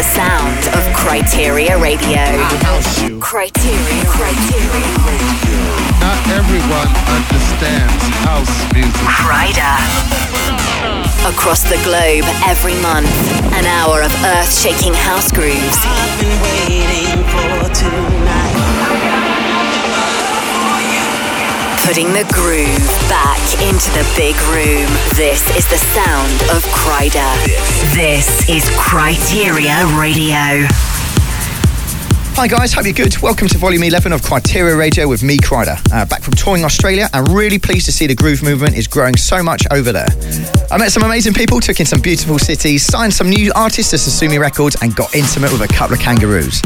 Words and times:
the 0.00 0.04
sound 0.04 0.56
of 0.68 0.82
Kryteria 0.96 1.78
Radio. 1.78 2.24
Kryteria, 3.20 4.02
Kryteria. 4.08 4.80
Not 6.00 6.16
everyone 6.32 6.88
understands 7.04 8.02
house 8.24 8.72
music. 8.72 8.94
Kryder. 9.20 9.76
Across 11.28 11.64
the 11.64 11.76
globe 11.84 12.24
every 12.46 12.80
month, 12.80 13.12
an 13.52 13.66
hour 13.66 14.00
of 14.00 14.12
earth 14.24 14.50
shaking 14.50 14.94
house 14.94 15.30
grooves. 15.30 15.76
Putting 21.84 22.12
the 22.12 22.24
groove 22.32 22.86
back 23.08 23.40
into 23.62 23.90
the 23.92 24.06
big 24.16 24.36
room. 24.52 24.86
This 25.16 25.42
is 25.56 25.66
the 25.68 25.78
sound 25.78 26.32
of 26.54 26.62
Kryder. 26.72 27.34
This 27.94 28.48
is 28.48 28.64
Kryteria 28.76 29.98
Radio. 29.98 30.68
Hi 32.36 32.46
guys, 32.46 32.72
hope 32.72 32.84
you're 32.84 32.94
good. 32.94 33.18
Welcome 33.18 33.48
to 33.48 33.58
Volume 33.58 33.82
11 33.82 34.12
of 34.12 34.20
Kryteria 34.22 34.78
Radio 34.78 35.08
with 35.08 35.22
me, 35.22 35.36
Kryder. 35.38 35.78
Uh, 35.92 36.04
back 36.06 36.22
from 36.22 36.34
touring 36.34 36.64
Australia 36.64 37.08
and 37.12 37.28
really 37.28 37.58
pleased 37.58 37.86
to 37.86 37.92
see 37.92 38.06
the 38.06 38.14
groove 38.14 38.42
movement 38.42 38.76
is 38.76 38.86
growing 38.86 39.16
so 39.16 39.42
much 39.42 39.66
over 39.72 39.90
there. 39.90 40.08
I 40.70 40.78
met 40.78 40.92
some 40.92 41.02
amazing 41.02 41.34
people, 41.34 41.60
took 41.60 41.80
in 41.80 41.86
some 41.86 42.00
beautiful 42.00 42.38
cities, 42.38 42.84
signed 42.84 43.12
some 43.12 43.28
new 43.28 43.52
artists 43.56 43.90
to 43.90 43.96
Sosumi 43.96 44.38
Records 44.38 44.76
and 44.80 44.94
got 44.94 45.14
intimate 45.14 45.50
with 45.50 45.62
a 45.62 45.68
couple 45.68 45.94
of 45.94 46.00
kangaroos. 46.00 46.62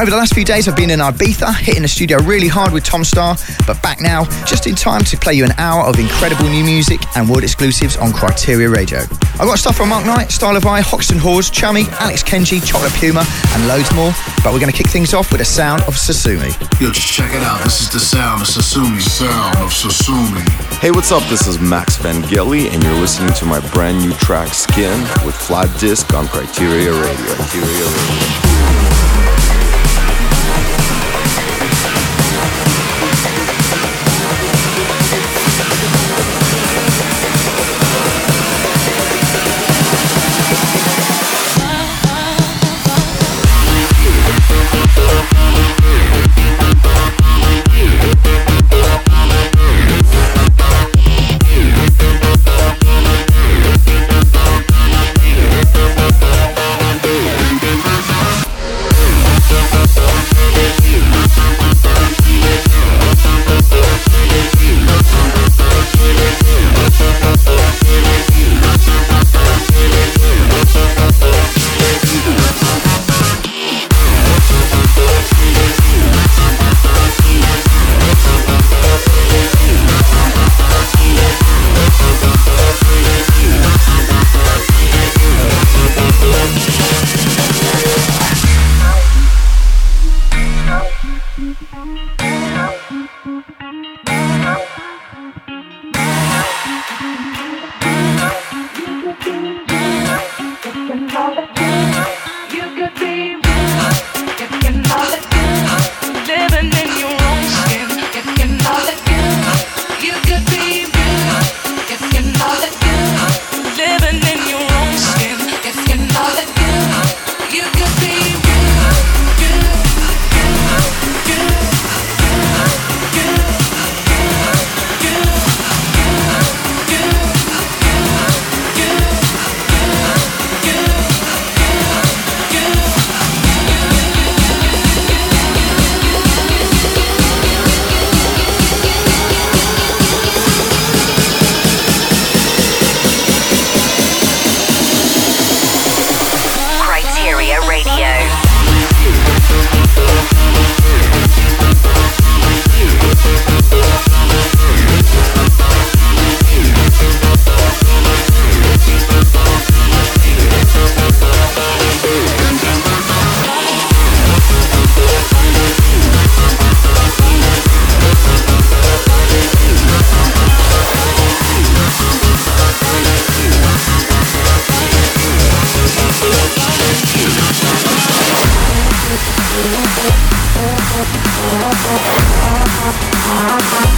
Over 0.00 0.10
the 0.10 0.16
last 0.16 0.34
few 0.34 0.44
days, 0.44 0.66
I've 0.66 0.74
been 0.74 0.90
in 0.90 0.98
Ibiza, 0.98 1.54
hitting 1.54 1.82
the 1.82 1.88
studio 1.88 2.18
really 2.18 2.48
hard 2.48 2.72
with 2.72 2.82
Tom 2.82 3.02
Staar, 3.02 3.38
but 3.64 3.80
back 3.80 4.00
now, 4.00 4.24
just 4.44 4.66
in 4.66 4.74
time 4.74 5.04
to 5.04 5.16
play 5.16 5.34
you 5.34 5.44
an 5.44 5.52
hour 5.56 5.84
of 5.84 6.00
incredible 6.00 6.50
new 6.50 6.64
music 6.64 7.00
and 7.16 7.28
world 7.28 7.44
exclusives 7.44 7.96
on 7.96 8.10
Kryteria 8.10 8.74
Radio. 8.74 9.00
I've 9.38 9.46
got 9.46 9.58
stuff 9.58 9.76
from 9.76 9.90
Mark 9.90 10.04
Knight, 10.04 10.32
Style 10.32 10.56
of 10.56 10.66
Eye, 10.66 10.80
Hoxton 10.80 11.18
Whores, 11.18 11.50
Chummy, 11.52 11.84
Alex 12.00 12.24
Kenji, 12.24 12.58
Chocolate 12.64 12.92
Puma, 12.94 13.24
and 13.54 13.68
loads 13.68 13.92
more, 13.94 14.12
but 14.42 14.52
we're 14.52 14.58
going 14.58 14.72
to 14.72 14.76
kick 14.76 14.88
things 14.88 15.14
off 15.14 15.30
with 15.30 15.38
the 15.38 15.44
sound 15.44 15.82
of 15.82 15.94
Sosumi. 15.94 16.50
Yo, 16.80 16.90
just 16.90 17.06
check 17.06 17.32
it 17.32 17.42
out. 17.42 17.62
This 17.62 17.80
is 17.80 17.90
the 17.90 18.00
sound 18.00 18.42
of 18.42 18.48
Sosumi. 18.48 19.00
Sound 19.00 19.56
of 19.58 19.70
Sosumi. 19.70 20.42
Hey, 20.80 20.90
what's 20.90 21.12
up? 21.12 21.22
This 21.30 21.46
is 21.46 21.60
Max 21.60 21.96
Vangeli, 21.98 22.68
and 22.68 22.82
you're 22.82 23.00
listening 23.00 23.32
to 23.34 23.44
my 23.44 23.60
brand 23.70 23.98
new 24.00 24.12
track 24.14 24.48
Skin 24.52 25.00
with 25.24 25.36
Flat 25.36 25.70
Disc 25.78 26.12
on 26.14 26.26
Criteria 26.26 26.90
Radio. 26.90 27.34
Kryteria 27.38 27.86
Radio. 27.86 28.93
Bye. 183.54 183.93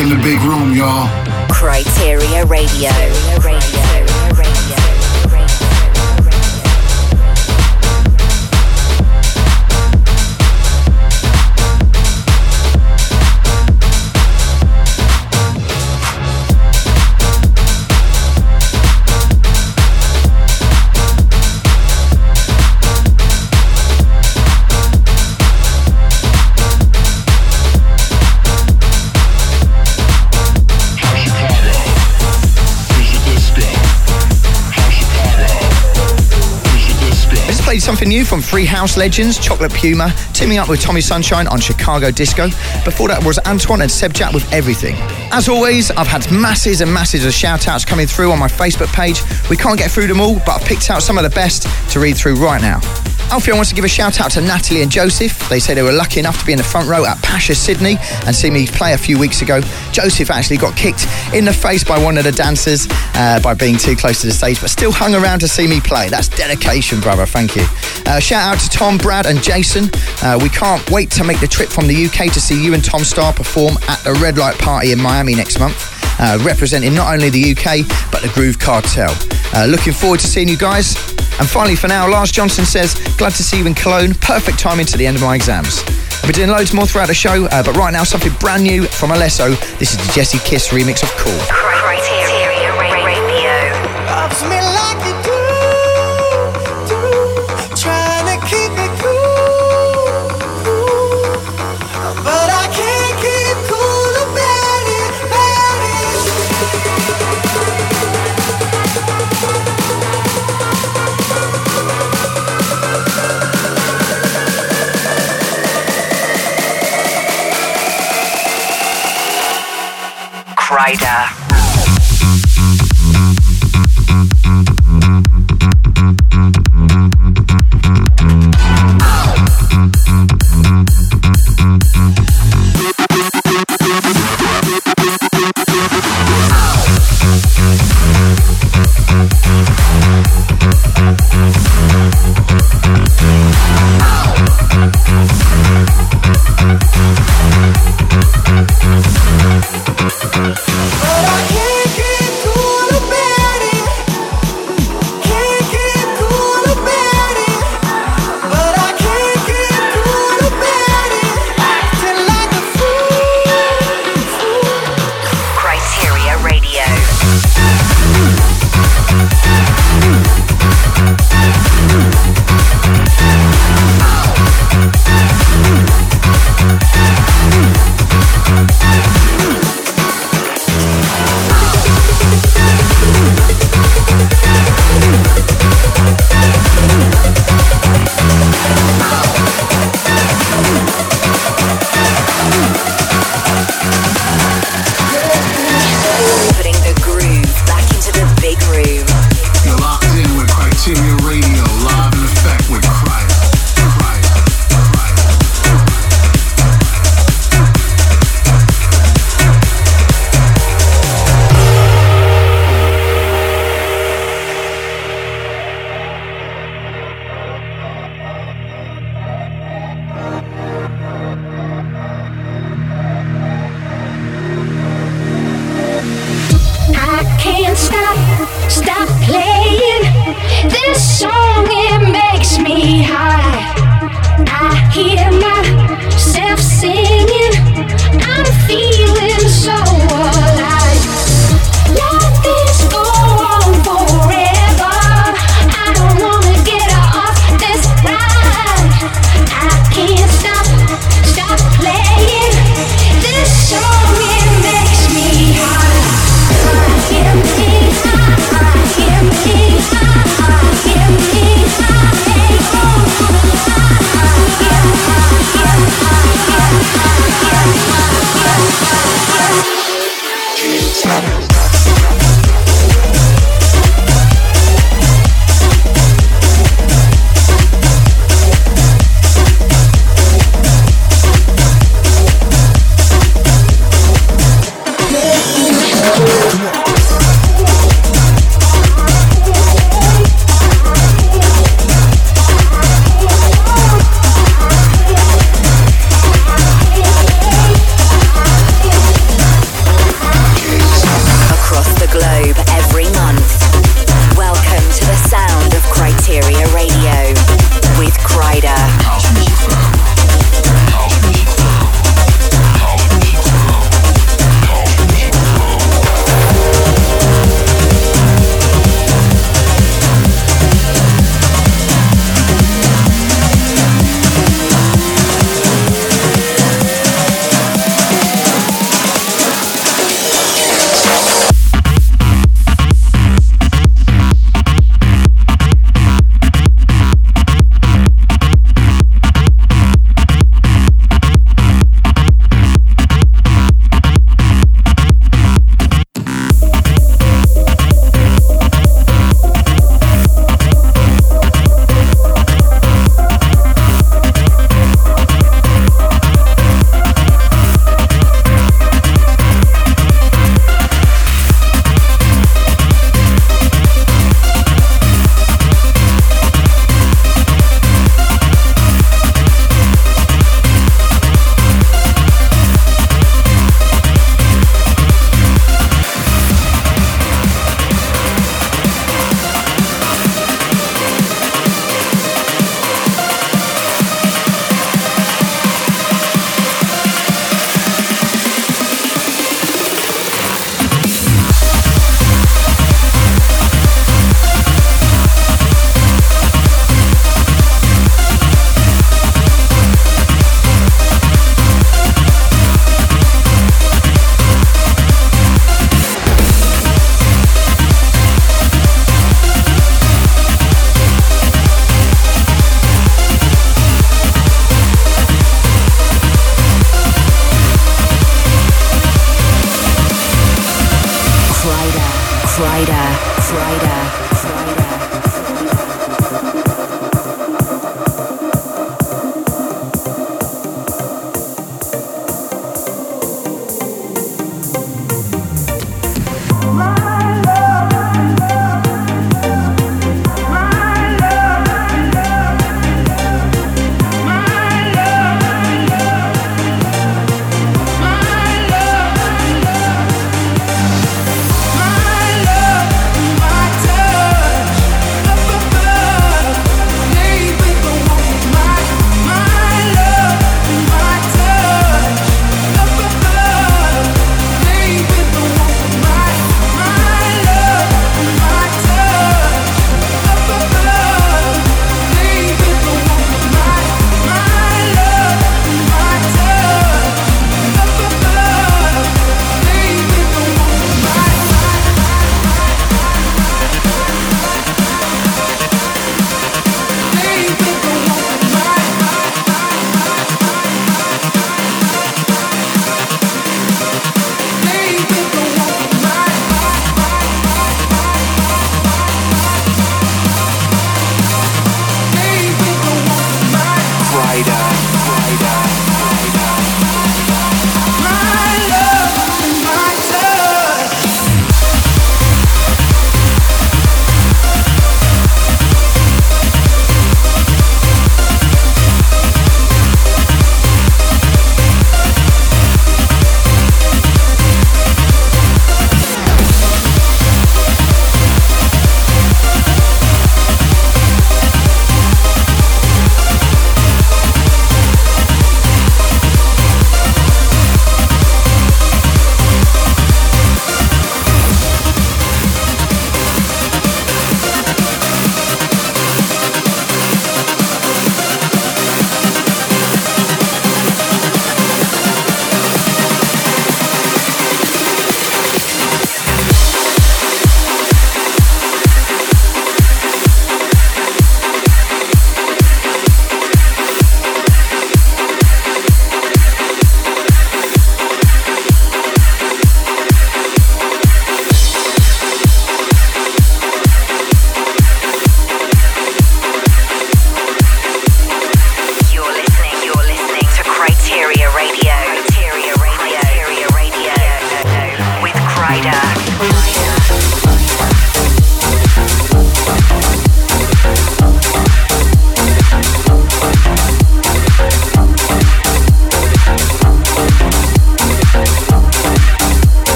In 0.00 0.08
the 0.08 0.16
big 0.16 0.40
room, 0.40 0.72
y'all. 0.72 1.06
Kryteria 1.48 2.48
Radio. 2.48 3.39
Something 37.90 38.08
new 38.08 38.24
from 38.24 38.40
Free 38.40 38.64
House 38.64 38.96
legends 38.96 39.36
Chocolate 39.36 39.72
Puma, 39.72 40.14
teaming 40.32 40.58
up 40.58 40.68
with 40.68 40.80
Tommy 40.80 41.00
Sunshine 41.00 41.48
on 41.48 41.58
Chicago 41.58 42.12
Disco. 42.12 42.46
Before 42.84 43.08
that 43.08 43.20
was 43.24 43.40
Antoine 43.40 43.80
and 43.80 43.90
Seb 43.90 44.12
Jack 44.12 44.32
with 44.32 44.46
Everything. 44.52 44.94
As 45.32 45.48
always, 45.48 45.90
I've 45.90 46.06
had 46.06 46.30
masses 46.30 46.82
and 46.82 46.94
masses 46.94 47.26
of 47.26 47.32
shout 47.32 47.66
outs 47.66 47.84
coming 47.84 48.06
through 48.06 48.30
on 48.30 48.38
my 48.38 48.46
Facebook 48.46 48.92
page. 48.92 49.20
We 49.50 49.56
can't 49.56 49.76
get 49.76 49.90
through 49.90 50.06
them 50.06 50.20
all, 50.20 50.36
but 50.46 50.50
I've 50.50 50.64
picked 50.64 50.88
out 50.88 51.02
some 51.02 51.18
of 51.18 51.24
the 51.24 51.30
best 51.30 51.66
to 51.90 51.98
read 51.98 52.16
through 52.16 52.36
right 52.36 52.62
now. 52.62 52.78
Alfie 53.32 53.50
wants 53.50 53.70
to 53.70 53.74
give 53.74 53.84
a 53.84 53.88
shout 53.88 54.20
out 54.20 54.30
to 54.32 54.40
Natalie 54.40 54.82
and 54.82 54.90
Joseph. 54.92 55.39
They 55.50 55.58
say 55.58 55.74
they 55.74 55.82
were 55.82 55.92
lucky 55.92 56.20
enough 56.20 56.38
to 56.38 56.46
be 56.46 56.52
in 56.52 56.58
the 56.58 56.64
front 56.64 56.88
row 56.88 57.04
at 57.04 57.20
Pacha 57.22 57.54
Sydney 57.56 57.96
and 58.24 58.34
see 58.34 58.50
me 58.50 58.66
play 58.66 58.92
a 58.92 58.98
few 58.98 59.18
weeks 59.18 59.42
ago. 59.42 59.60
Joseph 59.90 60.30
actually 60.30 60.58
got 60.58 60.76
kicked 60.76 61.06
in 61.34 61.44
the 61.44 61.52
face 61.52 61.82
by 61.82 62.02
one 62.02 62.16
of 62.16 62.24
the 62.24 62.32
dancers 62.32 62.86
uh, 63.14 63.40
by 63.42 63.52
being 63.54 63.76
too 63.76 63.96
close 63.96 64.20
to 64.20 64.28
the 64.28 64.32
stage, 64.32 64.60
but 64.60 64.70
still 64.70 64.92
hung 64.92 65.14
around 65.14 65.40
to 65.40 65.48
see 65.48 65.66
me 65.66 65.80
play. 65.80 66.08
That's 66.08 66.28
dedication, 66.28 67.00
brother. 67.00 67.26
Thank 67.26 67.56
you. 67.56 67.64
Uh, 68.06 68.20
shout 68.20 68.54
out 68.54 68.60
to 68.60 68.68
Tom, 68.70 68.96
Brad, 68.96 69.26
and 69.26 69.42
Jason. 69.42 69.90
Uh, 70.22 70.38
we 70.40 70.48
can't 70.48 70.88
wait 70.90 71.10
to 71.12 71.24
make 71.24 71.40
the 71.40 71.48
trip 71.48 71.68
from 71.68 71.88
the 71.88 72.06
UK 72.06 72.32
to 72.32 72.40
see 72.40 72.62
you 72.62 72.72
and 72.74 72.84
Tom 72.84 73.00
Staar 73.00 73.34
perform 73.34 73.76
at 73.88 73.98
the 74.04 74.12
Red 74.22 74.38
Light 74.38 74.56
Party 74.58 74.92
in 74.92 75.00
Miami 75.00 75.34
next 75.34 75.58
month. 75.58 75.96
Uh, 76.20 76.38
representing 76.42 76.94
not 76.94 77.12
only 77.12 77.30
the 77.30 77.52
UK 77.52 77.86
but 78.12 78.22
the 78.22 78.30
Groove 78.34 78.58
Cartel. 78.58 79.14
Uh, 79.54 79.66
looking 79.66 79.92
forward 79.92 80.20
to 80.20 80.26
seeing 80.28 80.48
you 80.48 80.56
guys. 80.56 80.94
And 81.40 81.48
finally, 81.48 81.74
for 81.74 81.88
now, 81.88 82.06
Lars 82.06 82.30
Johnson 82.30 82.66
says, 82.66 82.94
Glad 83.16 83.32
to 83.32 83.42
see 83.42 83.58
you 83.58 83.66
in 83.66 83.74
Cologne. 83.74 84.12
Perfect 84.12 84.58
timing 84.58 84.84
to 84.86 84.98
the 84.98 85.06
end 85.06 85.16
of 85.16 85.22
my 85.22 85.34
exams. 85.34 85.82
I'll 86.20 86.26
be 86.26 86.34
doing 86.34 86.50
loads 86.50 86.74
more 86.74 86.86
throughout 86.86 87.08
the 87.08 87.14
show, 87.14 87.46
uh, 87.46 87.62
but 87.62 87.74
right 87.78 87.92
now, 87.92 88.04
something 88.04 88.32
brand 88.34 88.62
new 88.62 88.84
from 88.84 89.08
Alesso. 89.08 89.56
This 89.78 89.92
is 89.92 90.06
the 90.06 90.12
Jesse 90.12 90.38
Kiss 90.40 90.68
remix 90.68 91.02
of 91.02 91.08
Cool. 91.16 91.40
I 120.90 121.39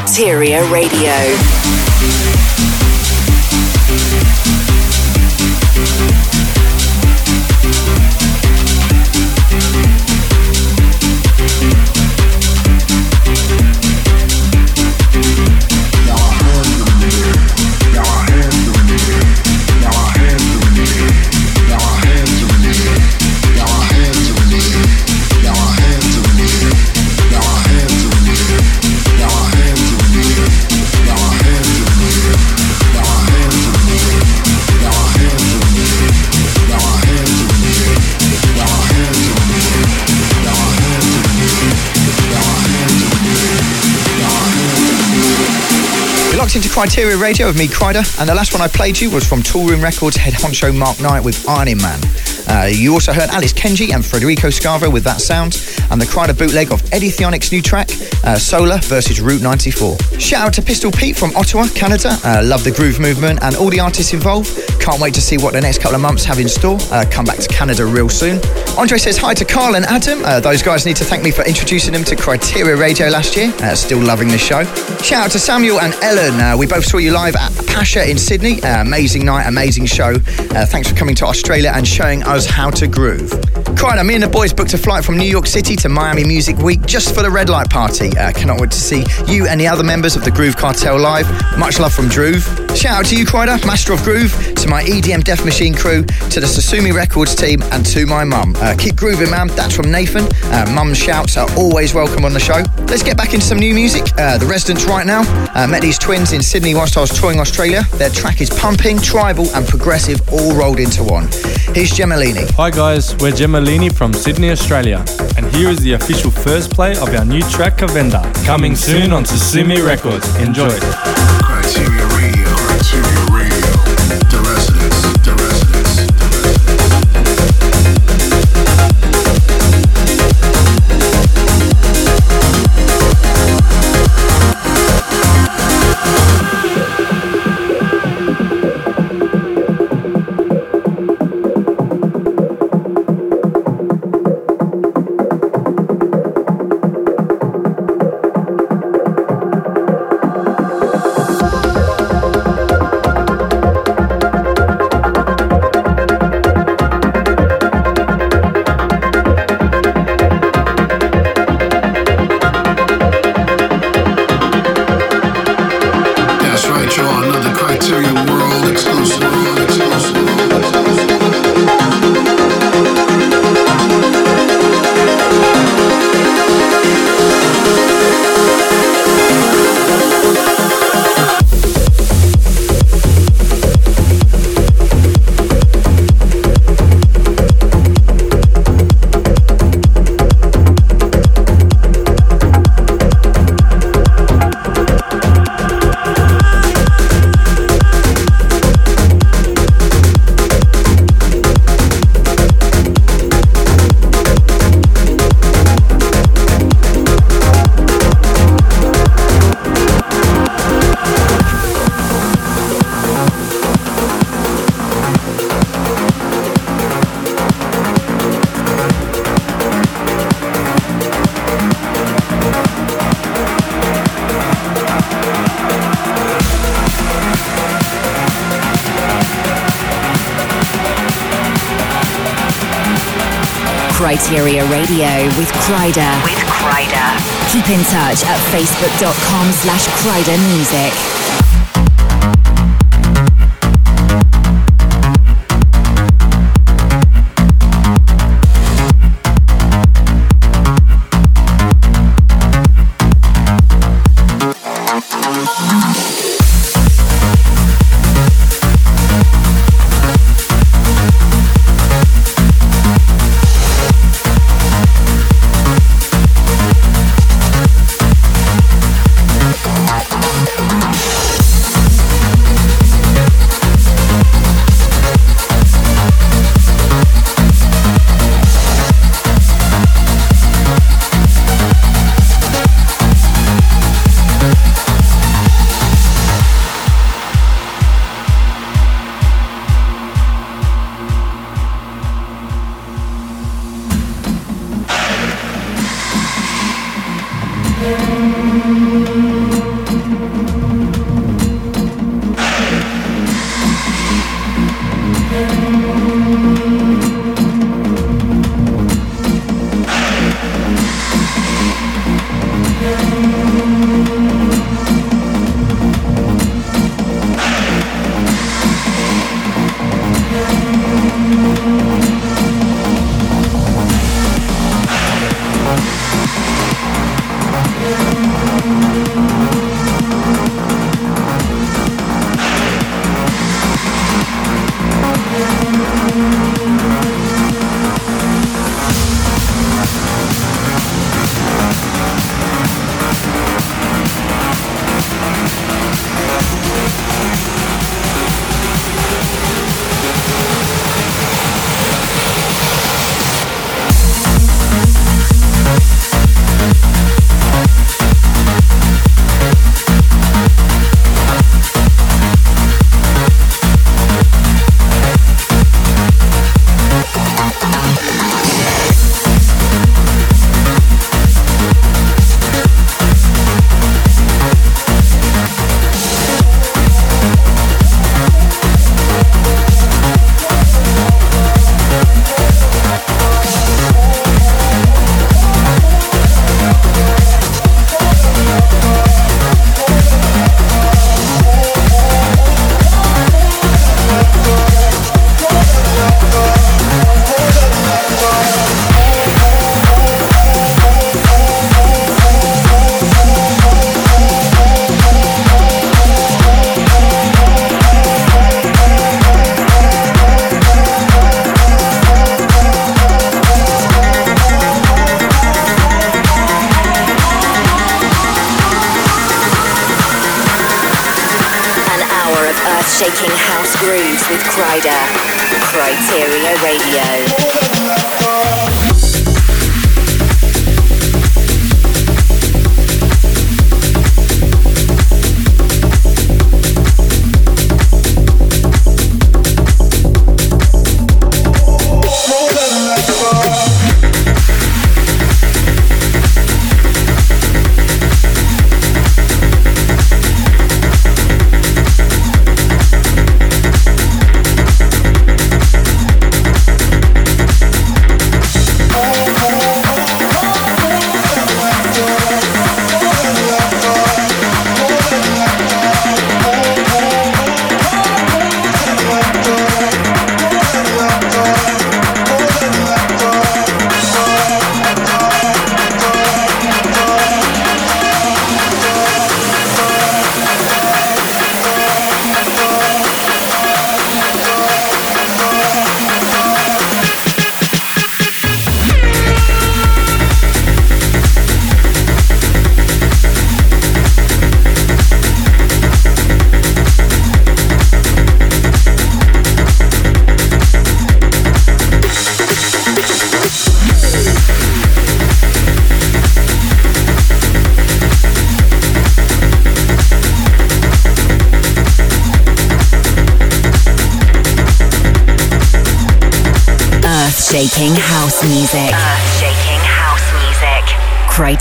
Kryteria 0.00 0.62
Radio. 0.72 1.89
Kryteria 46.58 47.20
Radio 47.20 47.46
with 47.46 47.56
me, 47.56 47.68
Kryder, 47.68 48.02
and 48.18 48.28
the 48.28 48.34
last 48.34 48.52
one 48.52 48.60
I 48.60 48.66
played 48.66 49.00
you 49.00 49.08
was 49.08 49.24
from 49.24 49.40
Toolroom 49.40 49.84
Records 49.84 50.16
head 50.16 50.32
honcho 50.32 50.76
Mark 50.76 51.00
Knight 51.00 51.22
with 51.22 51.48
Ironing 51.48 51.80
Man. 51.80 52.00
Uh, 52.48 52.66
you 52.66 52.92
also 52.92 53.12
heard 53.12 53.30
Alex 53.30 53.52
Kenji 53.52 53.94
and 53.94 54.04
Federico 54.04 54.48
Scavo 54.48 54.92
with 54.92 55.04
That 55.04 55.20
Sound, 55.20 55.64
and 55.92 56.00
the 56.00 56.06
Kryder 56.06 56.36
bootleg 56.36 56.72
of 56.72 56.82
Eddie 56.92 57.10
Thoneick's 57.10 57.52
new 57.52 57.62
track, 57.62 57.88
uh, 58.24 58.36
Solar 58.36 58.78
versus 58.78 59.20
Route 59.20 59.42
94. 59.42 59.96
Shout 60.18 60.46
out 60.48 60.52
to 60.54 60.62
Pistol 60.62 60.90
Pete 60.90 61.16
from 61.16 61.30
Ottawa, 61.36 61.68
Canada. 61.68 62.18
Uh, 62.24 62.42
love 62.44 62.64
the 62.64 62.72
groove 62.72 62.98
movement 62.98 63.38
and 63.42 63.54
all 63.54 63.70
the 63.70 63.78
artists 63.78 64.12
involved. 64.12 64.50
Can't 64.80 65.00
wait 65.00 65.14
to 65.14 65.20
see 65.20 65.38
what 65.38 65.52
the 65.52 65.60
next 65.60 65.78
couple 65.78 65.94
of 65.94 66.02
months 66.02 66.24
have 66.24 66.40
in 66.40 66.48
store. 66.48 66.78
Uh, 66.90 67.04
come 67.08 67.24
back 67.24 67.38
to 67.38 67.46
Canada 67.46 67.86
real 67.86 68.08
soon. 68.08 68.40
Andre 68.78 68.96
says 68.98 69.18
hi 69.18 69.34
to 69.34 69.44
Carl 69.44 69.76
and 69.76 69.84
Adam. 69.84 70.24
Uh, 70.24 70.40
those 70.40 70.62
guys 70.62 70.86
need 70.86 70.96
to 70.96 71.04
thank 71.04 71.22
me 71.22 71.30
for 71.30 71.44
introducing 71.44 71.92
them 71.92 72.04
to 72.04 72.16
Kryteria 72.16 72.78
Radio 72.78 73.08
last 73.08 73.36
year. 73.36 73.52
Uh, 73.58 73.74
still 73.74 73.98
loving 74.02 74.28
the 74.28 74.38
show. 74.38 74.64
Shout 75.02 75.26
out 75.26 75.30
to 75.32 75.38
Samuel 75.38 75.80
and 75.80 75.92
Ellen. 76.02 76.40
Uh, 76.40 76.56
we 76.56 76.66
both 76.66 76.84
saw 76.84 76.96
you 76.96 77.12
live 77.12 77.36
at 77.36 77.52
Pacha 77.70 78.10
in 78.10 78.18
Sydney. 78.18 78.62
Uh, 78.62 78.82
amazing 78.82 79.24
night, 79.24 79.46
amazing 79.46 79.86
show. 79.86 80.14
Uh, 80.14 80.66
thanks 80.66 80.88
for 80.88 80.96
coming 80.96 81.14
to 81.14 81.24
Australia 81.24 81.72
and 81.74 81.86
showing 81.86 82.22
us 82.24 82.44
how 82.44 82.68
to 82.70 82.86
groove. 82.86 83.30
Kryder, 83.78 84.04
me 84.04 84.14
and 84.14 84.22
the 84.22 84.28
boys 84.28 84.52
booked 84.52 84.74
a 84.74 84.78
flight 84.78 85.04
from 85.04 85.16
New 85.16 85.28
York 85.28 85.46
City 85.46 85.76
to 85.76 85.88
Miami 85.88 86.24
Music 86.24 86.58
Week 86.58 86.84
just 86.84 87.14
for 87.14 87.22
the 87.22 87.30
red 87.30 87.48
light 87.48 87.70
party. 87.70 88.10
Uh, 88.18 88.32
cannot 88.32 88.60
wait 88.60 88.70
to 88.72 88.76
see 88.76 89.04
you 89.26 89.46
and 89.46 89.60
the 89.60 89.68
other 89.68 89.84
members 89.84 90.16
of 90.16 90.24
the 90.24 90.30
Groove 90.30 90.56
Cartel 90.56 90.98
live. 90.98 91.26
Much 91.58 91.78
love 91.78 91.94
from 91.94 92.06
Droove. 92.06 92.44
Shout 92.76 92.98
out 92.98 93.06
to 93.06 93.16
you, 93.16 93.24
Kryder, 93.24 93.64
Master 93.64 93.92
of 93.92 94.02
Groove, 94.02 94.32
to 94.56 94.68
my 94.68 94.82
EDM 94.82 95.22
Death 95.24 95.44
Machine 95.44 95.74
crew, 95.74 96.02
to 96.04 96.40
the 96.40 96.46
Sosumi 96.46 96.92
Records 96.92 97.34
team, 97.34 97.62
and 97.72 97.86
to 97.86 98.04
my 98.06 98.24
mum. 98.24 98.54
Uh, 98.56 98.74
keep 98.78 98.96
grooving, 98.96 99.30
man. 99.30 99.46
That's 99.48 99.74
from 99.74 99.90
Nathan. 99.90 100.26
Uh, 100.52 100.70
mum's 100.74 100.98
shouts 100.98 101.36
are 101.36 101.48
always 101.56 101.94
welcome 101.94 102.24
on 102.24 102.32
the 102.32 102.40
show. 102.40 102.62
Let's 102.88 103.02
get 103.02 103.16
back 103.16 103.32
into 103.32 103.46
some 103.46 103.58
new 103.58 103.74
music. 103.74 104.02
Uh, 104.18 104.38
the 104.38 104.46
Residents 104.46 104.84
right 104.84 105.06
now. 105.06 105.22
Met 105.70 105.82
these 105.82 105.98
twins 105.98 106.32
in 106.32 106.42
Sydney 106.42 106.74
whilst 106.74 106.96
I 106.96 107.00
was 107.00 107.10
touring 107.10 107.38
Australia. 107.38 107.59
Their 107.60 108.08
track 108.08 108.40
is 108.40 108.48
pumping, 108.48 108.98
tribal, 108.98 109.46
and 109.54 109.68
progressive 109.68 110.26
all 110.32 110.54
rolled 110.54 110.80
into 110.80 111.04
one. 111.04 111.28
Here's 111.74 111.90
Gemma 111.90 112.14
Gemmalini. 112.14 112.50
Hi 112.52 112.70
guys, 112.70 113.14
we're 113.16 113.32
Gemmalini 113.32 113.94
from 113.94 114.14
Sydney, 114.14 114.50
Australia, 114.50 115.04
and 115.36 115.44
here 115.54 115.68
is 115.68 115.78
the 115.80 115.92
official 115.92 116.30
first 116.30 116.70
play 116.70 116.92
of 116.92 117.14
our 117.14 117.26
new 117.26 117.42
track 117.50 117.76
Cavenda, 117.76 118.22
coming 118.46 118.74
soon 118.74 119.12
on 119.12 119.26
Sumi 119.26 119.82
Records. 119.82 120.26
Enjoy. 120.36 120.70
Kryteria 234.10 234.68
Radio 234.68 235.06
with 235.38 235.46
Kryder. 235.62 236.10
With 236.24 236.42
Kryder. 236.50 237.10
Keep 237.52 237.70
in 237.70 237.78
touch 237.84 238.26
at 238.26 238.40
facebook.com 238.50 239.52
slash 239.52 239.86
Kryder 240.02 240.36
Music. 240.50 241.29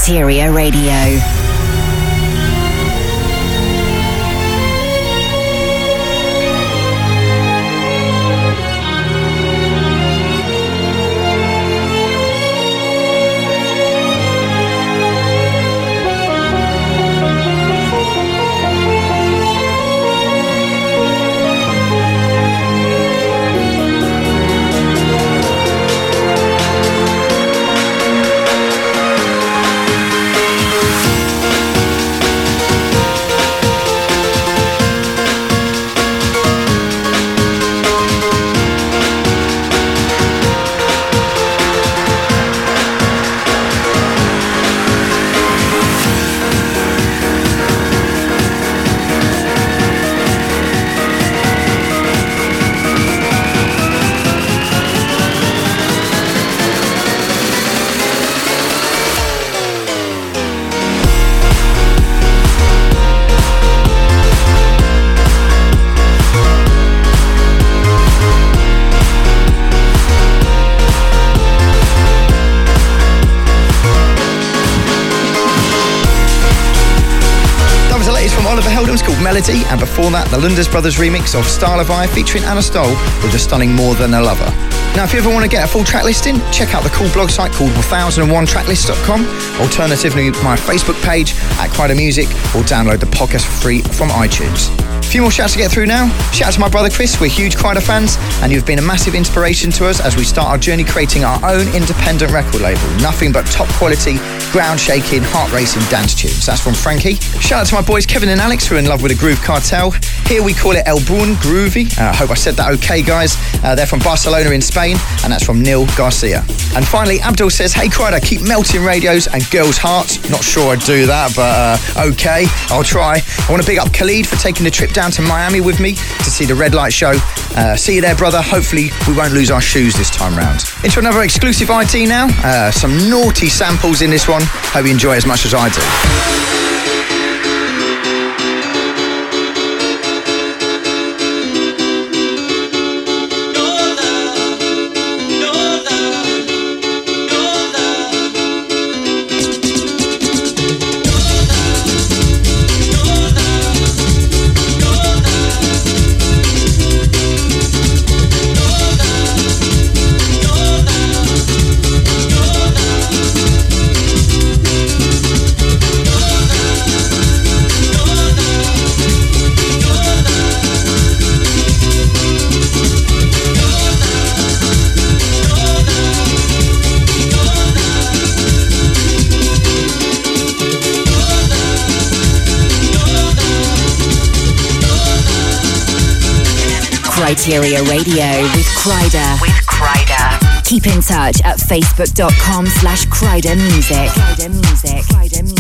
Kryteria 0.10 0.50
Radio. 0.52 1.38
Melody, 79.30 79.62
and 79.70 79.80
before 79.80 80.10
that, 80.10 80.26
the 80.32 80.39
Lunders 80.39 80.68
Brothers 80.68 80.96
remix 80.96 81.38
of 81.38 81.46
Style 81.46 81.80
of 81.80 81.92
Eye 81.92 82.08
featuring 82.08 82.44
Anna 82.46 82.63
Stoll 82.63 82.89
with 83.22 83.32
the 83.32 83.38
stunning 83.38 83.72
More 83.72 83.94
Than 83.94 84.15
a 84.15 84.22
Lover. 84.22 84.50
Now, 84.98 85.04
if 85.04 85.13
you 85.13 85.20
ever 85.20 85.30
want 85.30 85.46
to 85.46 85.48
get 85.48 85.63
a 85.63 85.68
full 85.68 85.84
track 85.84 86.04
listing, 86.04 86.42
check 86.52 86.74
out 86.74 86.82
the 86.82 86.89
cool 86.89 87.13
blog 87.13 87.30
site 87.30 87.52
called 87.52 87.70
1001tracklist.com. 87.70 89.22
Alternatively, 89.62 90.32
my 90.42 90.58
Facebook 90.58 90.98
page 91.06 91.34
at 91.62 91.70
Kryder 91.70 91.96
Music, 91.96 92.26
or 92.58 92.65
download 92.65 93.02
the 93.02 93.06
podcast 93.06 93.46
for 93.46 93.70
free 93.70 93.82
from 93.94 94.10
iTunes. 94.10 94.74
A 94.98 95.04
few 95.04 95.22
more 95.22 95.30
shouts 95.30 95.54
to 95.54 95.60
get 95.60 95.70
through 95.70 95.86
now. 95.86 96.10
Shout 96.34 96.48
out 96.48 96.54
to 96.56 96.60
my 96.60 96.70
brother 96.70 96.89
Chris, 96.89 97.22
we're 97.22 97.30
huge 97.30 97.56
Kryder 97.56 97.86
fans, 97.86 98.18
and 98.42 98.52
you've 98.52 98.65
been 98.65 98.80
a 98.80 98.82
massive 98.82 99.13
inspiration 99.13 99.70
to 99.78 99.86
us 99.86 100.02
as 100.02 100.18
we 100.18 100.24
start 100.24 100.50
our 100.50 100.58
journey 100.58 100.84
creating 100.84 101.24
our 101.24 101.38
own 101.46 101.68
independent 101.76 102.32
record 102.32 102.62
label. 102.62 102.82
Nothing 102.98 103.32
but 103.32 103.46
top 103.46 103.68
quality, 103.78 104.18
ground 104.51 104.79
shaking, 104.79 105.21
heart 105.23 105.51
racing 105.51 105.83
dance 105.89 106.13
tunes. 106.15 106.45
That's 106.45 106.62
from 106.62 106.73
Frankie. 106.73 107.15
Shout 107.39 107.62
out 107.62 107.67
to 107.67 107.75
my 107.75 107.81
boys 107.81 108.05
Kevin 108.05 108.29
and 108.29 108.41
Alex, 108.41 108.67
who 108.67 108.75
are 108.75 108.79
in 108.79 108.85
love 108.85 109.01
with 109.01 109.12
the 109.12 109.17
Groove 109.17 109.41
Cartel. 109.41 109.91
Here 110.30 110.44
we 110.44 110.54
call 110.54 110.74
it 110.74 110.84
El 110.86 111.00
Brun 111.06 111.34
Groovy. 111.42 111.89
Uh, 111.98 112.12
I 112.12 112.15
hope 112.15 112.30
I 112.30 112.36
said 112.36 112.54
that 112.58 112.72
okay, 112.74 113.02
guys. 113.02 113.36
Uh, 113.63 113.74
they're 113.74 113.88
from 113.88 113.98
Barcelona 113.98 114.52
in 114.52 114.62
Spain, 114.62 114.96
and 115.24 115.34
that's 115.34 115.44
from 115.44 115.60
Neil 115.60 115.88
Garcia. 115.98 116.46
And 116.76 116.86
finally, 116.86 117.20
Abdul 117.20 117.50
says, 117.50 117.74
Hey 117.74 117.88
Kryder, 117.88 118.22
keep 118.24 118.44
melting 118.48 118.84
radios 118.84 119.26
and 119.26 119.42
girls' 119.50 119.78
hearts. 119.78 120.30
Not 120.30 120.44
sure 120.44 120.72
I'd 120.72 120.82
do 120.82 121.08
that, 121.08 121.34
but 121.36 121.98
uh, 121.98 122.12
okay, 122.13 122.46
I'll 122.70 122.84
try. 122.84 123.24
I 123.26 123.52
want 123.52 123.63
to 123.63 123.68
big 123.68 123.80
up 123.80 123.92
Khalid 123.92 124.28
for 124.28 124.36
taking 124.36 124.65
the 124.65 124.70
trip 124.70 124.92
down 124.92 125.10
to 125.18 125.24
Miami 125.24 125.62
with 125.62 125.80
me 125.80 125.96
to 125.96 126.30
see 126.30 126.46
the 126.46 126.54
Red 126.54 126.76
Light 126.76 126.94
Show. 126.94 127.13
Uh, 127.58 127.76
see 127.76 127.96
you 127.96 128.02
there, 128.02 128.15
brother. 128.15 128.39
Hopefully, 128.39 128.89
we 129.08 129.18
won't 129.18 129.34
lose 129.34 129.50
our 129.50 129.62
shoes 129.62 129.96
this 129.96 130.12
time 130.12 130.38
round. 130.38 130.62
Into 130.84 131.00
another 131.00 131.24
exclusive 131.24 131.70
IT 131.72 132.08
now. 132.08 132.28
Uh, 132.44 132.70
some 132.70 133.10
naughty 133.10 133.50
samples 133.50 134.04
in 134.04 134.12
this 134.12 134.28
one. 134.28 134.44
Hope 134.46 134.86
you 134.86 134.92
enjoy 134.92 135.15
as 135.15 135.26
much 135.26 135.44
as 135.46 135.56
I 135.56 135.70
do. 135.70 136.68
Kryteria 187.30 187.88
Radio 187.88 188.42
with 188.56 188.65
Kryder. 188.76 189.39
With 189.39 189.52
Kryder. 189.68 190.63
Keep 190.65 190.88
in 190.88 191.00
touch 191.00 191.39
at 191.44 191.60
facebook.com 191.60 192.65
slash 192.65 193.06
Kryder 193.06 193.56
Music. 193.56 194.10
Kryder 194.10 194.50
Music. 194.50 195.06
Kryder 195.06 195.44
Music. 195.44 195.59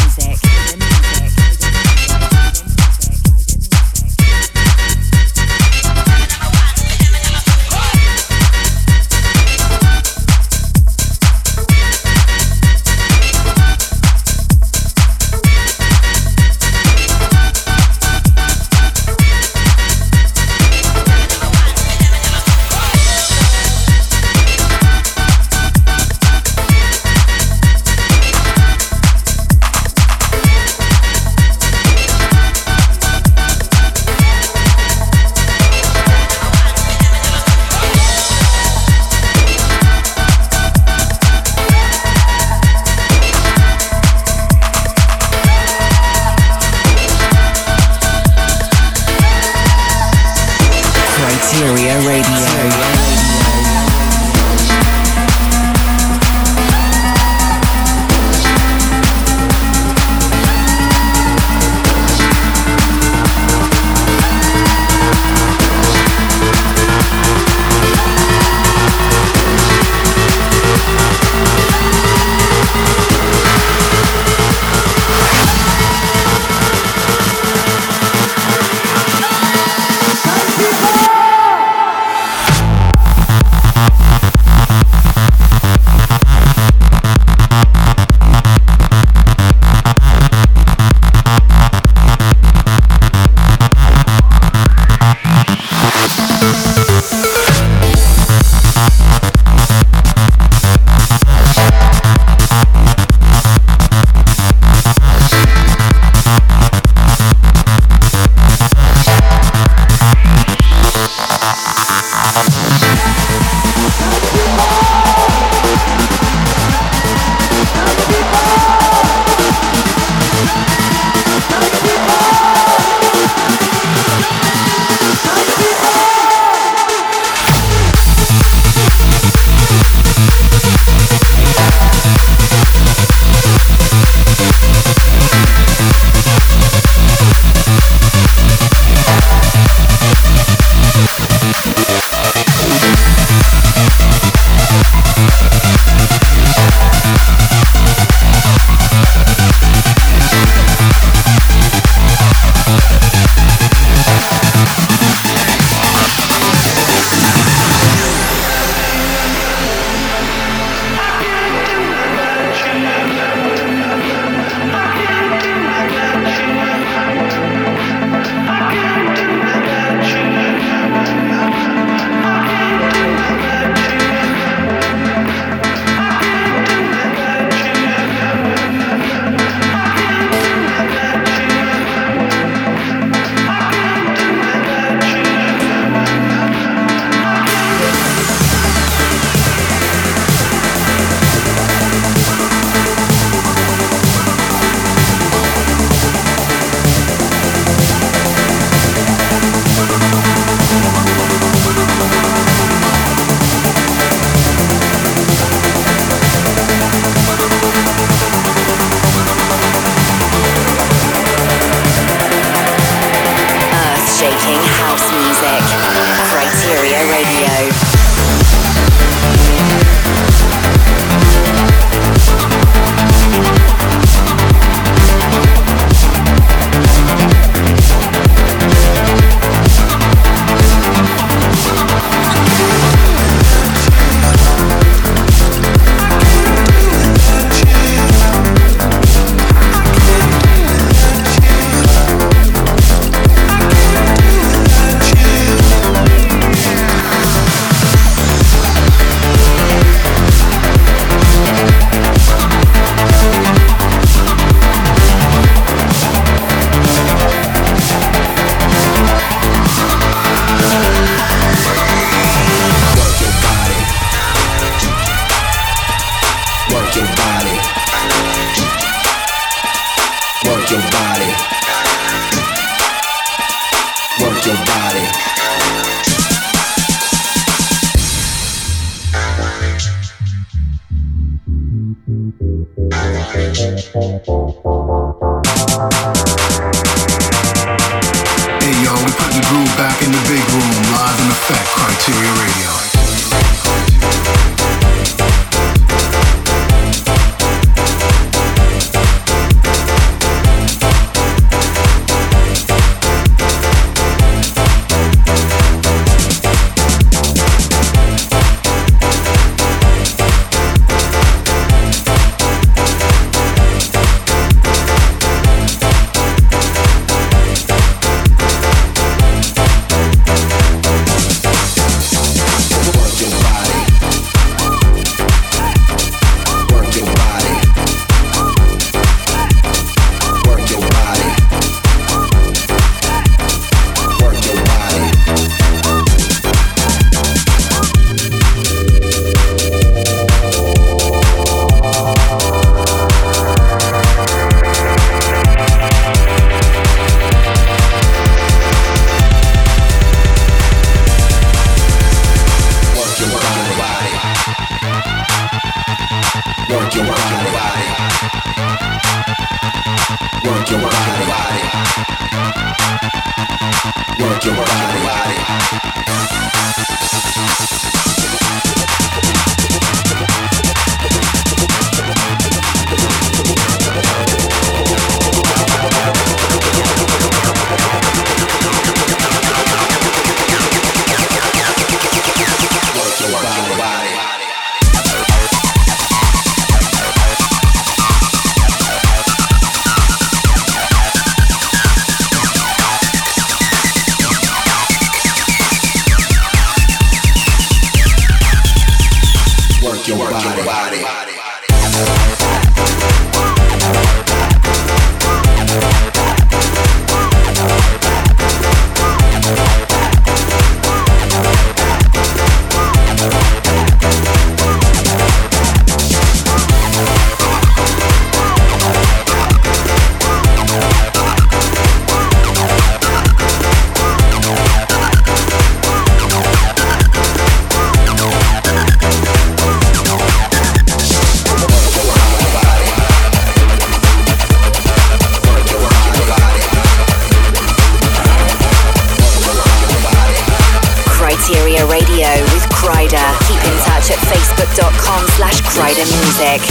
Kryteria 441.49 441.89
Radio 441.89 442.29
with 442.53 442.63
Kryder. 442.69 443.17
Keep 443.47 443.63
in 443.63 443.75
touch 443.81 444.11
at 444.11 444.19
facebook.com 444.29 445.27
slash 445.29 445.61
Kryder 445.61 446.05
Music. 446.05 446.61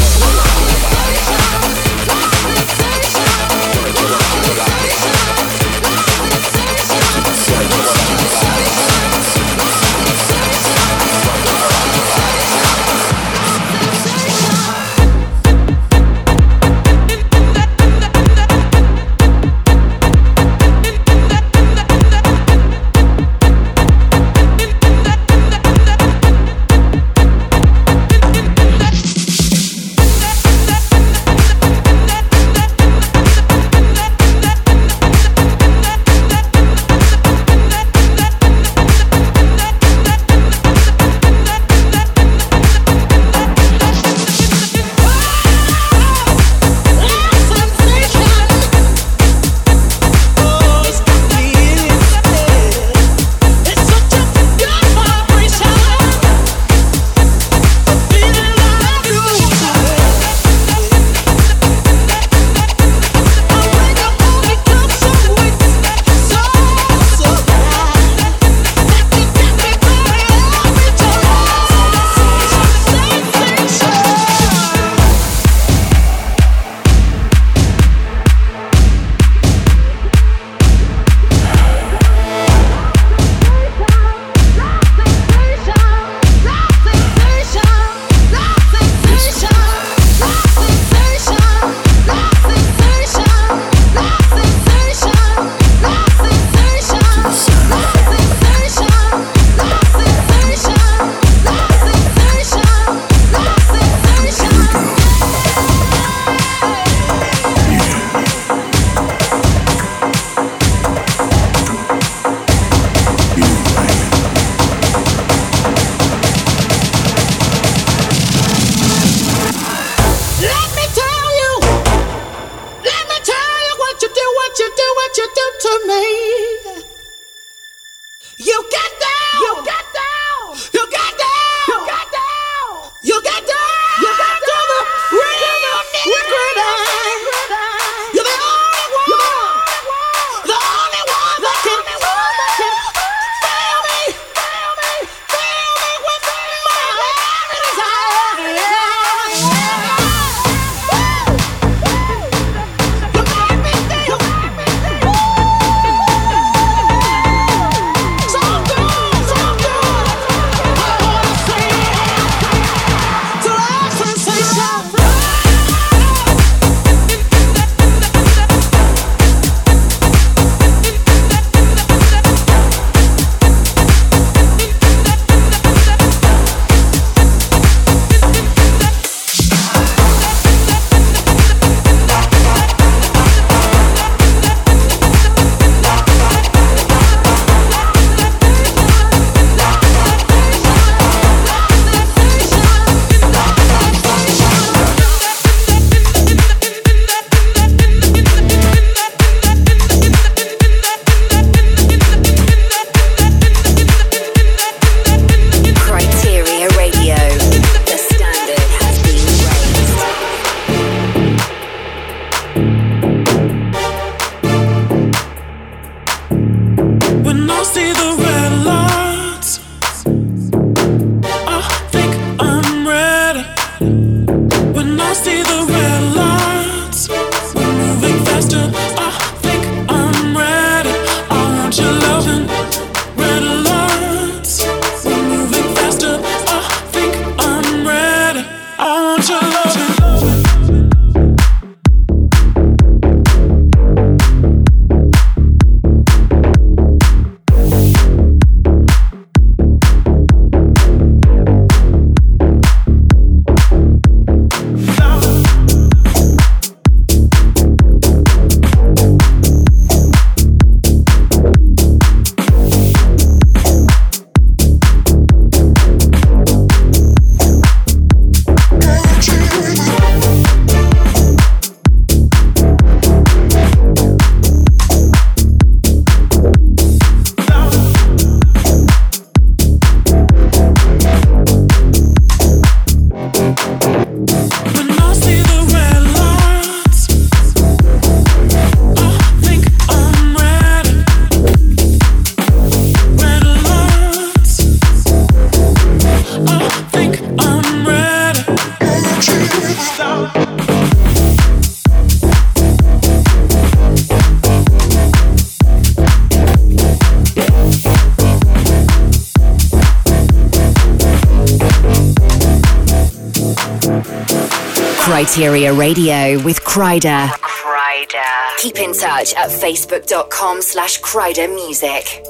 Kryteria 315.38 315.78
Radio 315.78 316.44
with 316.44 316.58
Kryder. 316.64 317.28
Kryder. 317.28 318.56
Keep 318.58 318.80
in 318.80 318.92
touch 318.92 319.34
at 319.34 319.50
facebook.com 319.50 320.60
slash 320.60 321.00
Kryder 321.00 321.48
Music. 321.54 322.27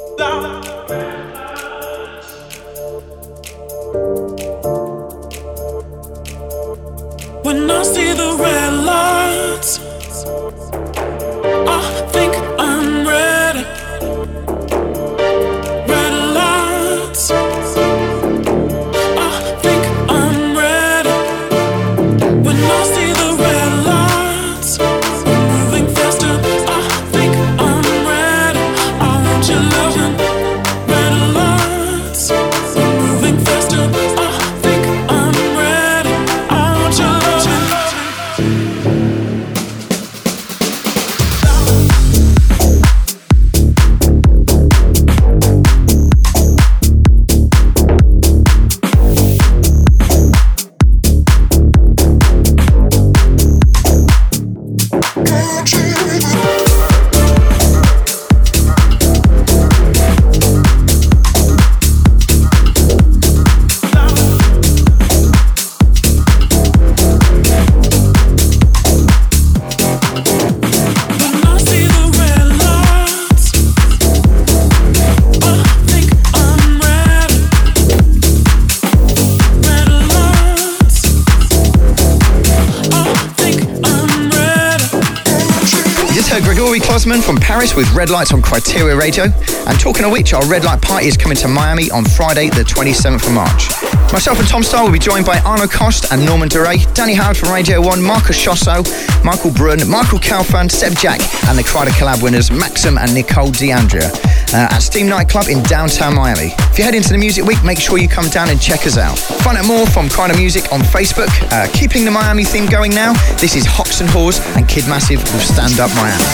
Paris 87.59 87.75
with 87.75 87.93
Red 87.93 88.09
Lights 88.09 88.33
on 88.33 88.41
Kryteria 88.41 88.97
Radio. 88.97 89.25
And 89.67 89.81
talking 89.81 90.05
of 90.05 90.13
which, 90.13 90.33
our 90.33 90.47
Red 90.47 90.63
Light 90.63 90.81
Party 90.81 91.09
is 91.09 91.17
coming 91.17 91.37
to 91.39 91.49
Miami 91.49 91.91
on 91.91 92.05
Friday, 92.05 92.51
the 92.51 92.63
27th 92.63 93.27
of 93.27 93.33
March. 93.33 93.69
Myself 94.13 94.39
and 94.39 94.47
Tom 94.47 94.63
Staar 94.63 94.85
will 94.85 94.93
be 94.93 95.01
joined 95.01 95.27
by 95.27 95.41
Arno 95.41 95.67
Cost 95.67 96.13
and 96.13 96.25
Norman 96.25 96.49
Doray, 96.49 96.77
Danny 96.95 97.15
Howard 97.15 97.37
from 97.37 97.51
Radio 97.51 97.81
1, 97.81 98.01
Marcus 98.01 98.37
Schossow, 98.37 98.85
Michael 99.25 99.51
Brun, 99.51 99.81
Michael 99.91 100.21
Calfan, 100.21 100.71
Sebjak, 100.71 101.19
and 101.49 101.59
the 101.59 101.65
Kryder 101.65 101.91
collab 101.99 102.23
winners 102.23 102.53
Maxim 102.53 102.97
and 102.97 103.13
Nicole 103.13 103.51
DeAndrea 103.51 104.38
uh, 104.55 104.69
at 104.71 104.79
Steam 104.79 105.09
Nightclub 105.09 105.49
in 105.49 105.63
downtown 105.65 106.15
Miami. 106.15 106.55
If 106.71 106.79
you 106.79 106.85
head 106.85 106.95
into 106.95 107.11
the 107.11 107.19
Music 107.19 107.45
Week, 107.45 107.63
make 107.65 107.79
sure 107.79 107.99
you 107.99 108.09
come 108.09 108.29
down 108.29 108.51
and 108.51 108.61
check 108.61 108.87
us 108.87 108.97
out. 108.97 109.19
Find 109.19 109.59
out 109.59 109.67
more 109.67 109.87
from 109.87 110.09
Kryder 110.09 110.37
Music 110.37 110.73
on 110.73 110.81
Facebook. 110.81 111.29
Uh, 111.51 111.69
keeping 111.73 112.05
the 112.05 112.11
Miami 112.11 112.45
theme 112.45 112.67
going 112.67 112.95
now, 112.95 113.13
this 113.39 113.57
is 113.57 113.65
Hoxton 113.67 114.07
Whores 114.09 114.41
and 114.57 114.69
Kid 114.69 114.87
Massive 114.89 115.21
with 115.21 115.43
Stand 115.43 115.81
Up 115.81 115.91
Miami. 115.95 116.25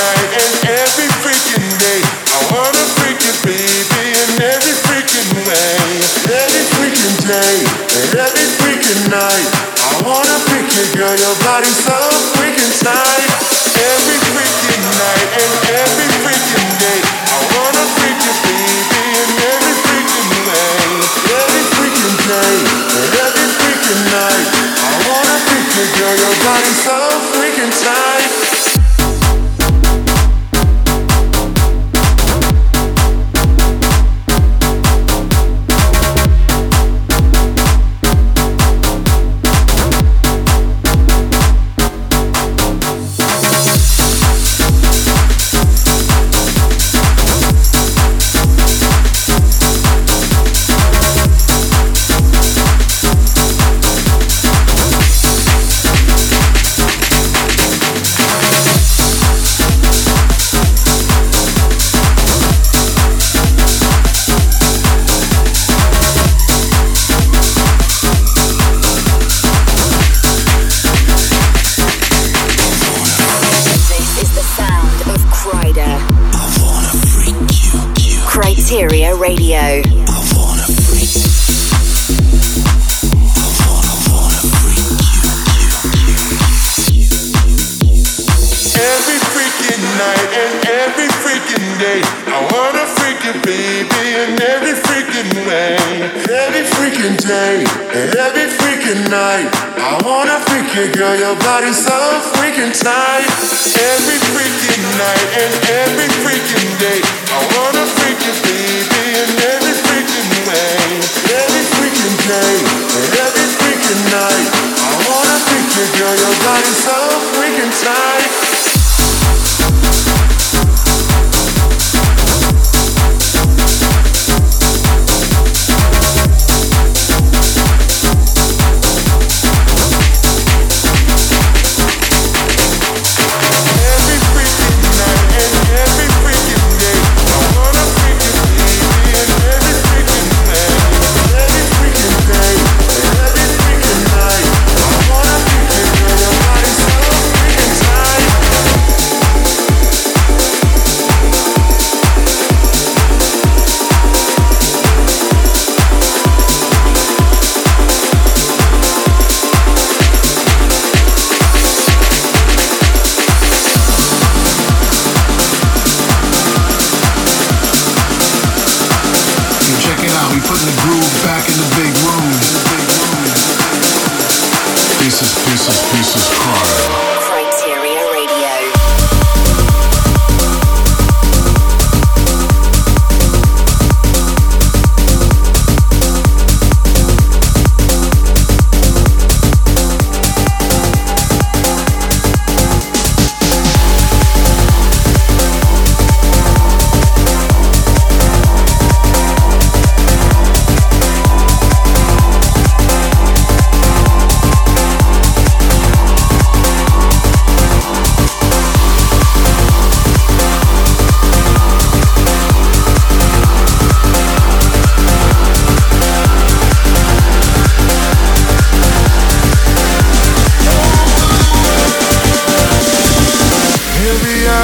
Night. 0.00 0.28
And 0.40 0.52
every 0.80 1.10
freaking 1.20 1.68
day 1.80 2.00
I 2.32 2.38
wanna 2.54 2.84
freak 2.96 3.20
you, 3.20 3.34
baby, 3.44 4.04
in 4.16 4.30
every 4.40 4.76
freaking 4.88 5.30
way. 5.44 5.84
Every 6.30 6.64
freaking 6.76 7.16
day 7.28 7.56
and 8.00 8.10
every 8.16 8.48
freaking 8.60 9.02
night, 9.10 9.48
I 9.76 10.02
wanna 10.06 10.40
you, 10.76 10.96
girl, 10.96 11.16
your 11.16 11.36
body's 11.44 11.76
so 11.84 11.99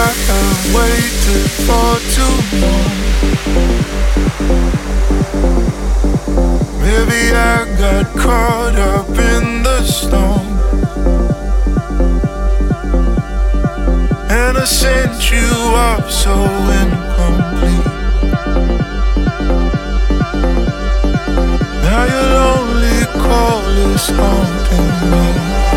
I 0.08 0.12
have 0.30 0.62
waited 0.76 1.50
for 1.66 1.90
too 2.14 2.36
long. 2.62 2.96
Maybe 6.80 7.20
I 7.34 7.66
got 7.76 8.06
caught 8.16 8.76
up 8.76 9.08
in 9.08 9.44
the 9.64 9.82
storm. 9.82 10.46
And 14.30 14.56
I 14.56 14.64
sent 14.64 15.30
you 15.32 15.50
off 15.74 16.08
so 16.08 16.34
incomplete. 16.82 17.86
Now 21.82 22.04
call 23.26 23.62
haunting 24.08 25.10
me. 25.10 25.55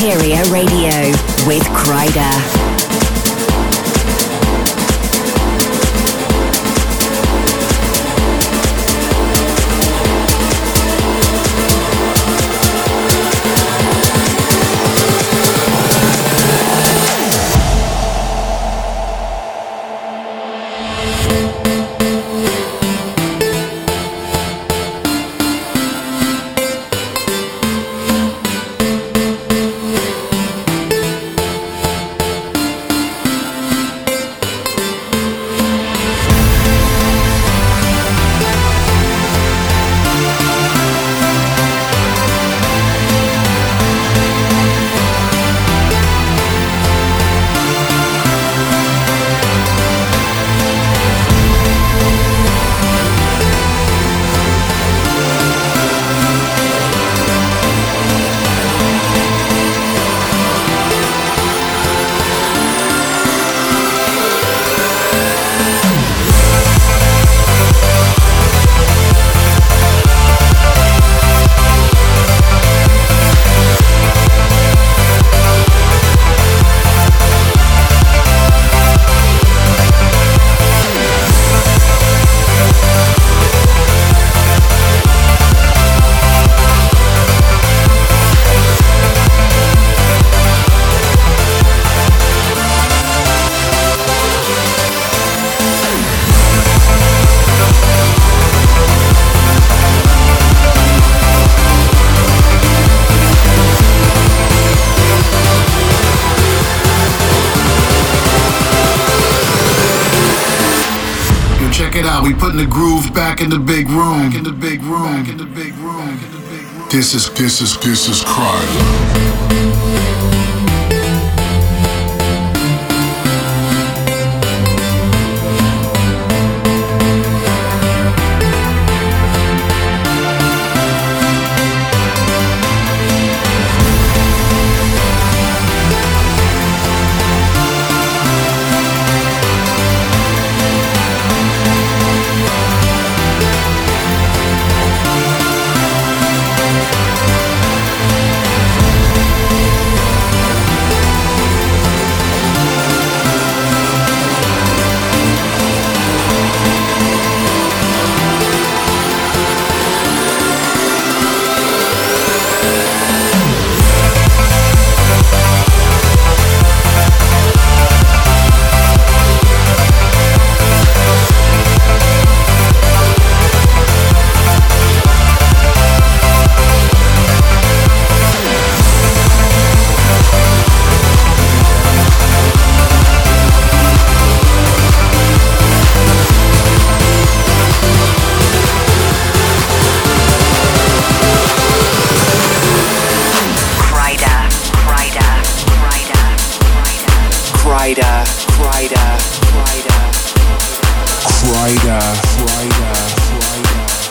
Kryteria 0.00 0.42
Radio. 0.50 0.79
back 113.14 113.40
in 113.40 113.50
the 113.50 113.58
big 113.58 113.88
room. 113.88 114.34
in 114.34 114.44
the 114.44 114.52
big 114.52 114.82
room. 114.82 115.24
in 115.28 115.36
the 115.36 115.44
big 115.44 115.74
room. 115.74 116.18
This 116.90 117.14
is 117.14 117.30
this 117.34 117.60
is 117.60 117.78
this 117.78 118.08
is 118.08 118.22
crime. 118.24 119.69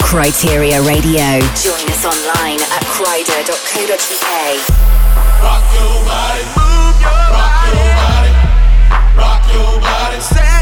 Kryteria 0.10 0.84
Radio. 0.88 1.38
Join 1.54 1.86
us 1.94 2.04
online 2.04 2.60
at 2.74 2.82
kryder.co.uk. 2.98 4.26
Rock 5.40 5.64
your 5.78 6.02
body, 6.04 6.44
rock 6.58 6.98
your 7.06 7.30
body, 7.94 8.34
rock 9.16 9.54
your 9.54 9.80
body. 9.80 10.59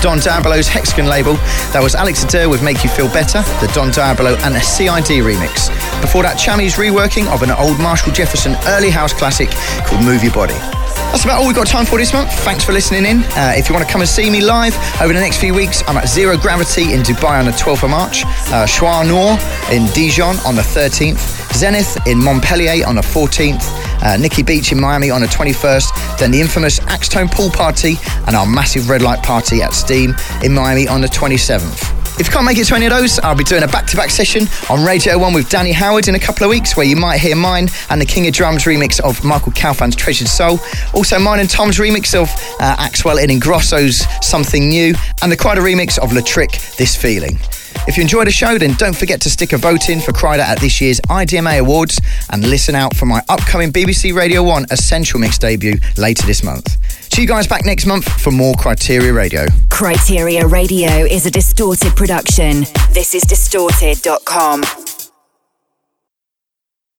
Don 0.00 0.18
Diablo's 0.18 0.66
Hexagon 0.66 1.06
label. 1.06 1.34
That 1.72 1.80
was 1.82 1.94
Alex 1.94 2.24
Adair 2.24 2.48
with 2.48 2.62
Make 2.62 2.82
You 2.82 2.90
Feel 2.90 3.08
Better, 3.08 3.42
the 3.60 3.70
Don 3.74 3.90
Diablo 3.90 4.36
and 4.40 4.56
a 4.56 4.60
CID 4.60 5.20
remix. 5.20 5.68
Before 6.00 6.22
that, 6.22 6.38
Chammy's 6.38 6.74
reworking 6.74 7.30
of 7.32 7.42
an 7.42 7.50
old 7.50 7.78
Marshall 7.78 8.12
Jefferson 8.12 8.56
early 8.68 8.90
house 8.90 9.12
classic 9.12 9.50
called 9.84 10.04
Move 10.04 10.24
Your 10.24 10.32
Body. 10.32 10.56
That's 11.12 11.24
about 11.24 11.40
all 11.40 11.46
we've 11.46 11.56
got 11.56 11.66
time 11.66 11.84
for 11.84 11.98
this 11.98 12.12
month. 12.12 12.32
Thanks 12.44 12.62
for 12.62 12.72
listening 12.72 13.04
in. 13.04 13.18
Uh, 13.36 13.52
if 13.56 13.68
you 13.68 13.74
want 13.74 13.84
to 13.84 13.92
come 13.92 14.00
and 14.00 14.08
see 14.08 14.30
me 14.30 14.40
live 14.40 14.74
over 15.02 15.12
the 15.12 15.20
next 15.20 15.38
few 15.38 15.52
weeks, 15.52 15.82
I'm 15.88 15.96
at 15.96 16.08
Zero 16.08 16.38
Gravity 16.38 16.94
in 16.94 17.00
Dubai 17.00 17.38
on 17.38 17.46
the 17.46 17.52
12th 17.52 17.82
of 17.82 17.90
March, 17.90 18.22
uh, 18.54 18.66
Noir 19.04 19.36
in 19.72 19.86
Dijon 19.92 20.36
on 20.46 20.54
the 20.54 20.62
13th, 20.62 21.18
Zenith 21.52 21.98
in 22.06 22.22
Montpellier 22.22 22.86
on 22.86 22.94
the 22.94 23.02
14th, 23.02 23.79
uh, 24.02 24.16
Nikki 24.16 24.42
Beach 24.42 24.72
in 24.72 24.80
Miami 24.80 25.10
on 25.10 25.20
the 25.20 25.26
21st, 25.26 26.18
then 26.18 26.30
the 26.30 26.40
infamous 26.40 26.80
Axtone 26.80 27.30
Pool 27.30 27.50
Party 27.50 27.96
and 28.26 28.36
our 28.36 28.46
massive 28.46 28.88
red 28.88 29.02
light 29.02 29.22
party 29.22 29.62
at 29.62 29.72
Steam 29.72 30.14
in 30.42 30.52
Miami 30.52 30.88
on 30.88 31.00
the 31.00 31.08
27th. 31.08 31.96
If 32.20 32.26
you 32.26 32.32
can't 32.34 32.44
make 32.44 32.58
it 32.58 32.66
to 32.66 32.74
any 32.74 32.84
of 32.84 32.92
those, 32.92 33.18
I'll 33.20 33.34
be 33.34 33.44
doing 33.44 33.62
a 33.62 33.66
back-to-back 33.66 34.10
session 34.10 34.46
on 34.68 34.84
Radio 34.84 35.18
1 35.18 35.32
with 35.32 35.48
Danny 35.48 35.72
Howard 35.72 36.06
in 36.06 36.16
a 36.16 36.18
couple 36.18 36.44
of 36.44 36.50
weeks 36.50 36.76
where 36.76 36.84
you 36.84 36.94
might 36.94 37.16
hear 37.16 37.34
mine 37.34 37.68
and 37.88 37.98
the 37.98 38.04
King 38.04 38.26
of 38.26 38.34
Drums 38.34 38.64
remix 38.64 39.00
of 39.00 39.24
Michael 39.24 39.52
Calfan's 39.52 39.96
Treasured 39.96 40.28
Soul. 40.28 40.58
Also 40.92 41.18
mine 41.18 41.40
and 41.40 41.48
Tom's 41.48 41.78
remix 41.78 42.14
of 42.14 42.28
uh, 42.60 42.76
Axwell 42.76 43.22
and 43.22 43.30
Ingrosso's 43.30 44.04
Something 44.20 44.68
New 44.68 44.94
and 45.22 45.32
the 45.32 45.36
Kryder 45.36 45.62
remix 45.62 45.98
of 45.98 46.12
La 46.12 46.20
Trick, 46.20 46.50
This 46.76 46.94
Feeling. 46.94 47.38
If 47.86 47.96
you 47.96 48.02
enjoyed 48.02 48.26
the 48.26 48.32
show, 48.32 48.58
then 48.58 48.74
don't 48.74 48.96
forget 48.96 49.20
to 49.22 49.30
stick 49.30 49.52
a 49.52 49.56
vote 49.56 49.88
in 49.88 50.00
for 50.00 50.12
Kryder 50.12 50.40
at 50.40 50.60
this 50.60 50.80
year's 50.80 51.00
IDMA 51.02 51.60
Awards 51.60 52.00
and 52.30 52.48
listen 52.48 52.74
out 52.74 52.94
for 52.94 53.06
my 53.06 53.22
upcoming 53.28 53.72
BBC 53.72 54.14
Radio 54.14 54.42
1 54.42 54.66
Essential 54.70 55.18
Mix 55.18 55.38
debut 55.38 55.78
later 55.96 56.26
this 56.26 56.44
month. 56.44 56.76
See 57.12 57.22
you 57.22 57.28
guys 57.28 57.46
back 57.46 57.64
next 57.64 57.86
month 57.86 58.04
for 58.20 58.30
more 58.30 58.54
Kryteria 58.54 59.14
Radio. 59.14 59.46
Kryteria 59.68 60.48
Radio 60.50 60.90
is 60.90 61.26
a 61.26 61.30
distorted 61.30 61.96
production. 61.96 62.64
This 62.92 63.14
is 63.14 63.22
distorted.com. 63.22 64.62